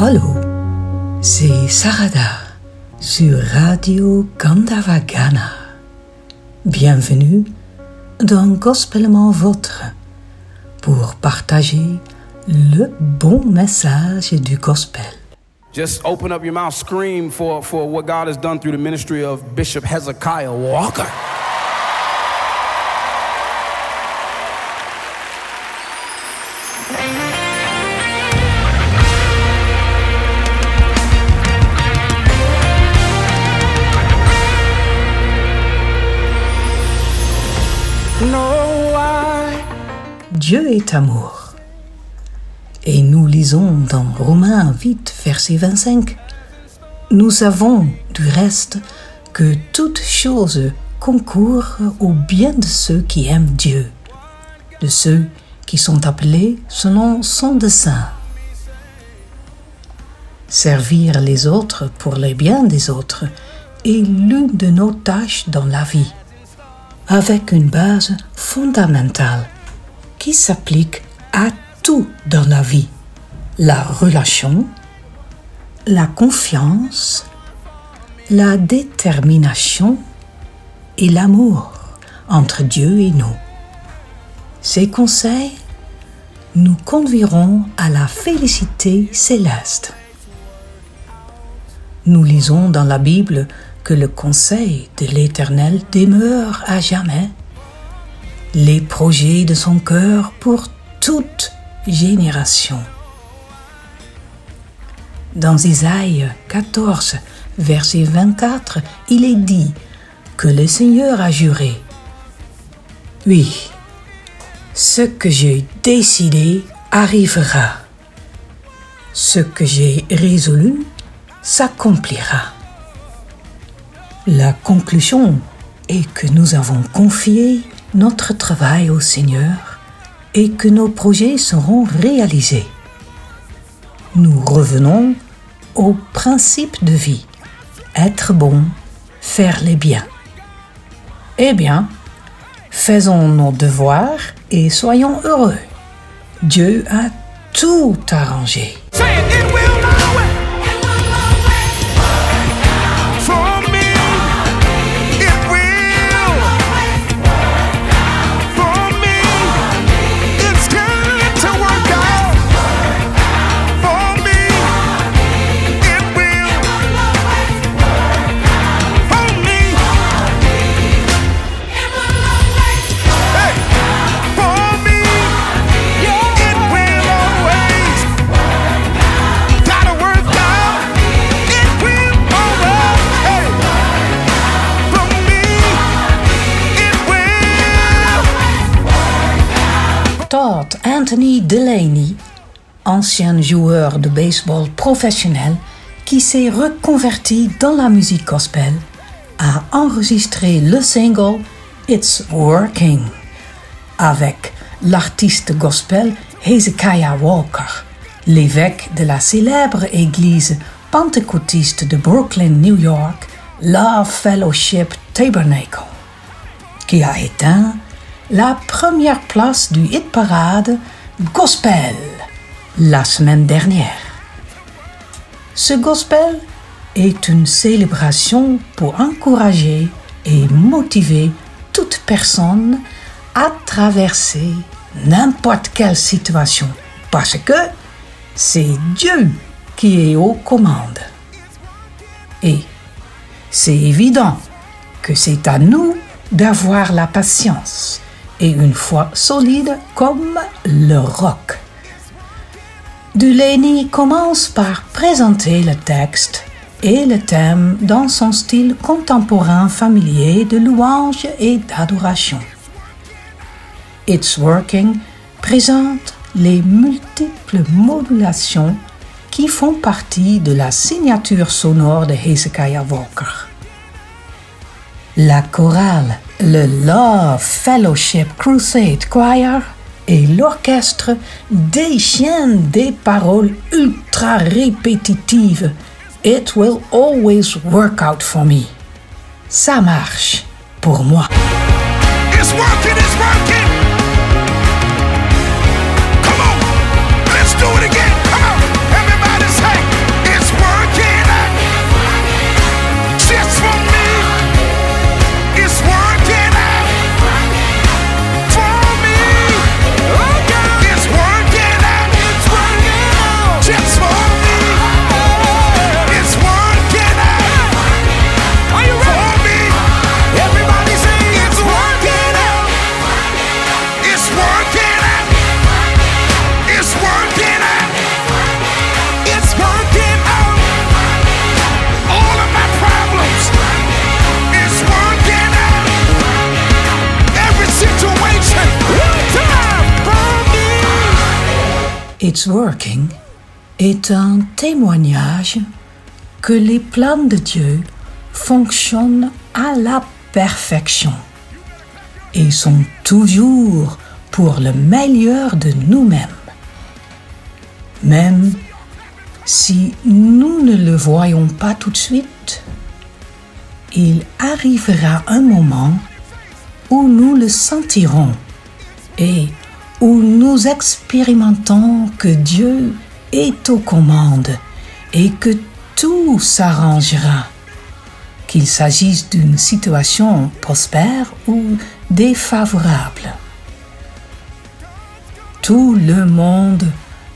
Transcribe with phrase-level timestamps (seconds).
[0.00, 0.36] Allô,
[1.22, 2.38] c'est Sarada
[3.00, 5.50] sur Radio Gandavagana.
[6.64, 7.44] Bienvenue
[8.20, 9.86] dans Gospellement Votre
[10.82, 11.98] pour partager
[12.46, 15.02] le bon message du gospel.
[15.74, 19.24] Just open up your mouth, scream for, for what God has done through the ministry
[19.24, 21.08] of Bishop Hezekiah Walker.
[40.48, 41.52] Dieu est amour.
[42.84, 46.16] Et nous lisons dans Romains 8, verset 25,
[47.10, 48.78] Nous savons du reste
[49.34, 53.90] que toute chose concourt au bien de ceux qui aiment Dieu,
[54.80, 55.26] de ceux
[55.66, 58.08] qui sont appelés selon son dessein.
[60.46, 63.26] Servir les autres pour le bien des autres
[63.84, 66.14] est l'une de nos tâches dans la vie,
[67.06, 69.46] avec une base fondamentale
[70.18, 71.02] qui s'applique
[71.32, 71.48] à
[71.82, 72.88] tout dans la vie.
[73.58, 74.66] La relation,
[75.86, 77.26] la confiance,
[78.30, 79.98] la détermination
[80.96, 81.72] et l'amour
[82.28, 83.36] entre Dieu et nous.
[84.60, 85.52] Ces conseils
[86.54, 89.94] nous conduiront à la félicité céleste.
[92.06, 93.48] Nous lisons dans la Bible
[93.84, 97.30] que le conseil de l'Éternel demeure à jamais
[98.54, 100.68] les projets de son cœur pour
[101.00, 101.52] toute
[101.86, 102.78] génération.
[105.36, 107.16] Dans Isaïe 14,
[107.58, 109.72] verset 24, il est dit
[110.36, 111.80] que le Seigneur a juré.
[113.26, 113.70] Oui,
[114.74, 117.72] ce que j'ai décidé arrivera.
[119.12, 120.86] Ce que j'ai résolu
[121.42, 122.52] s'accomplira.
[124.26, 125.38] La conclusion
[125.88, 127.62] est que nous avons confié
[127.94, 129.78] notre travail au Seigneur
[130.34, 132.66] et que nos projets seront réalisés.
[134.14, 135.14] Nous revenons
[135.74, 137.26] au principe de vie.
[137.96, 138.62] Être bon,
[139.20, 140.06] faire les biens.
[141.38, 141.88] Eh bien,
[142.70, 144.20] faisons nos devoirs
[144.50, 145.58] et soyons heureux.
[146.42, 147.10] Dieu a
[147.52, 148.77] tout arrangé.
[191.08, 192.16] Anthony Delaney,
[192.84, 195.56] ancien joueur de baseball professionnel
[196.04, 198.74] qui s'est reconverti dans la musique gospel,
[199.38, 201.40] a enregistré le single
[201.88, 203.00] It's Working
[203.96, 204.52] avec
[204.82, 206.12] l'artiste gospel
[206.44, 207.86] Hezekiah Walker,
[208.26, 210.58] l'évêque de la célèbre église
[210.90, 213.26] pentecôtiste de Brooklyn, New York,
[213.62, 215.84] Love Fellowship Tabernacle,
[216.86, 217.76] qui a éteint
[218.30, 220.78] la première place du hit parade
[221.20, 221.96] Gospel
[222.78, 223.98] la semaine dernière.
[225.52, 226.38] Ce gospel
[226.94, 229.88] est une célébration pour encourager
[230.24, 231.32] et motiver
[231.72, 232.78] toute personne
[233.34, 234.52] à traverser
[235.06, 236.68] n'importe quelle situation
[237.10, 237.66] parce que
[238.36, 239.28] c'est Dieu
[239.74, 241.00] qui est aux commandes.
[242.44, 242.60] Et
[243.50, 244.38] c'est évident
[245.02, 245.96] que c'est à nous
[246.30, 248.02] d'avoir la patience
[248.40, 251.58] et une foi solide comme le roc.
[253.14, 256.44] Dulaney commence par présenter le texte
[256.82, 262.38] et le thème dans son style contemporain familier de louange et d'adoration.
[264.06, 264.98] It's Working
[265.42, 268.76] présente les multiples modulations
[269.30, 273.48] qui font partie de la signature sonore de Hezekiah Walker.
[275.16, 279.62] La chorale, le Love Fellowship Crusade Choir
[280.06, 281.16] et l'orchestre
[281.50, 285.72] déchaînent des paroles ultra répétitives.
[286.24, 288.62] It will always work out for me.
[289.48, 290.44] Ça marche
[290.80, 291.28] pour moi.
[292.32, 293.57] It's working, it's working.
[342.20, 343.06] It's Working
[343.78, 345.58] est un témoignage
[346.42, 347.80] que les plans de Dieu
[348.32, 351.12] fonctionnent à la perfection
[352.34, 353.98] et sont toujours
[354.32, 356.26] pour le meilleur de nous-mêmes.
[358.02, 358.52] Même
[359.44, 362.64] si nous ne le voyons pas tout de suite,
[363.94, 365.96] il arrivera un moment
[366.90, 368.32] où nous le sentirons
[369.18, 369.46] et
[370.00, 372.94] où nous expérimentons que Dieu
[373.32, 374.56] est aux commandes
[375.12, 375.50] et que
[375.96, 377.46] tout s'arrangera,
[378.46, 381.76] qu'il s'agisse d'une situation prospère ou
[382.10, 383.34] défavorable.
[385.62, 386.88] Tout le monde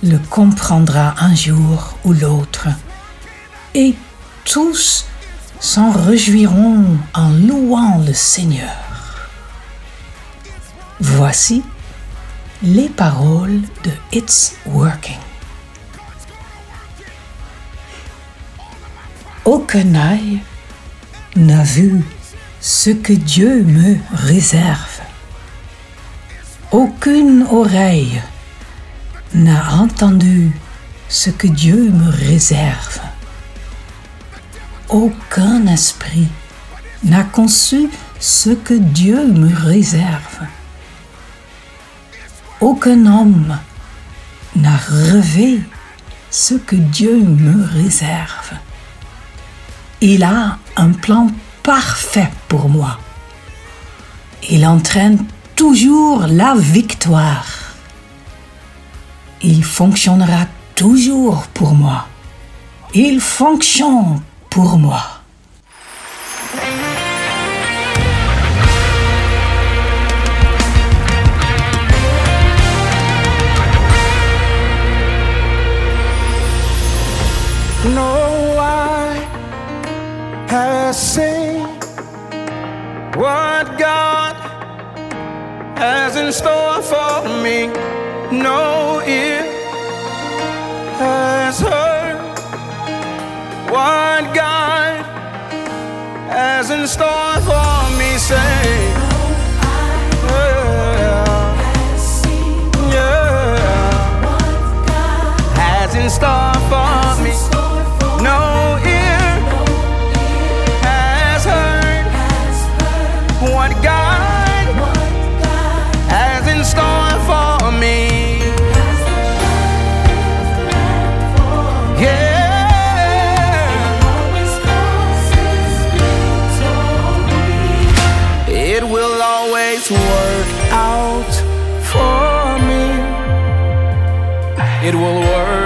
[0.02, 2.68] le comprendra un jour ou l'autre,
[3.74, 3.94] et
[4.44, 5.06] tous
[5.60, 8.76] s'en réjouiront en louant le Seigneur.
[11.00, 11.62] Voici
[12.62, 15.18] les paroles de It's Working.
[19.44, 20.40] Aucun œil
[21.34, 22.04] n'a vu
[22.60, 25.00] ce que Dieu me réserve.
[26.70, 28.22] Aucune oreille
[29.34, 30.52] n'a entendu
[31.08, 33.00] ce que Dieu me réserve.
[34.88, 36.28] Aucun esprit
[37.02, 40.46] n'a conçu ce que Dieu me réserve.
[42.62, 43.58] Aucun homme
[44.54, 45.60] n'a rêvé
[46.30, 48.52] ce que Dieu me réserve.
[50.00, 51.26] Il a un plan
[51.64, 53.00] parfait pour moi.
[54.48, 55.26] Il entraîne
[55.56, 57.74] toujours la victoire.
[59.42, 62.06] Il fonctionnera toujours pour moi.
[62.94, 64.20] Il fonctionne
[64.50, 65.11] pour moi.
[88.32, 89.42] No ear
[90.96, 92.16] has heard
[93.70, 95.04] what God
[96.30, 98.16] has in store for me.
[98.16, 98.94] Say,
[102.90, 103.22] yeah,
[129.94, 131.32] work out
[131.90, 132.84] for me.
[134.88, 135.61] It will work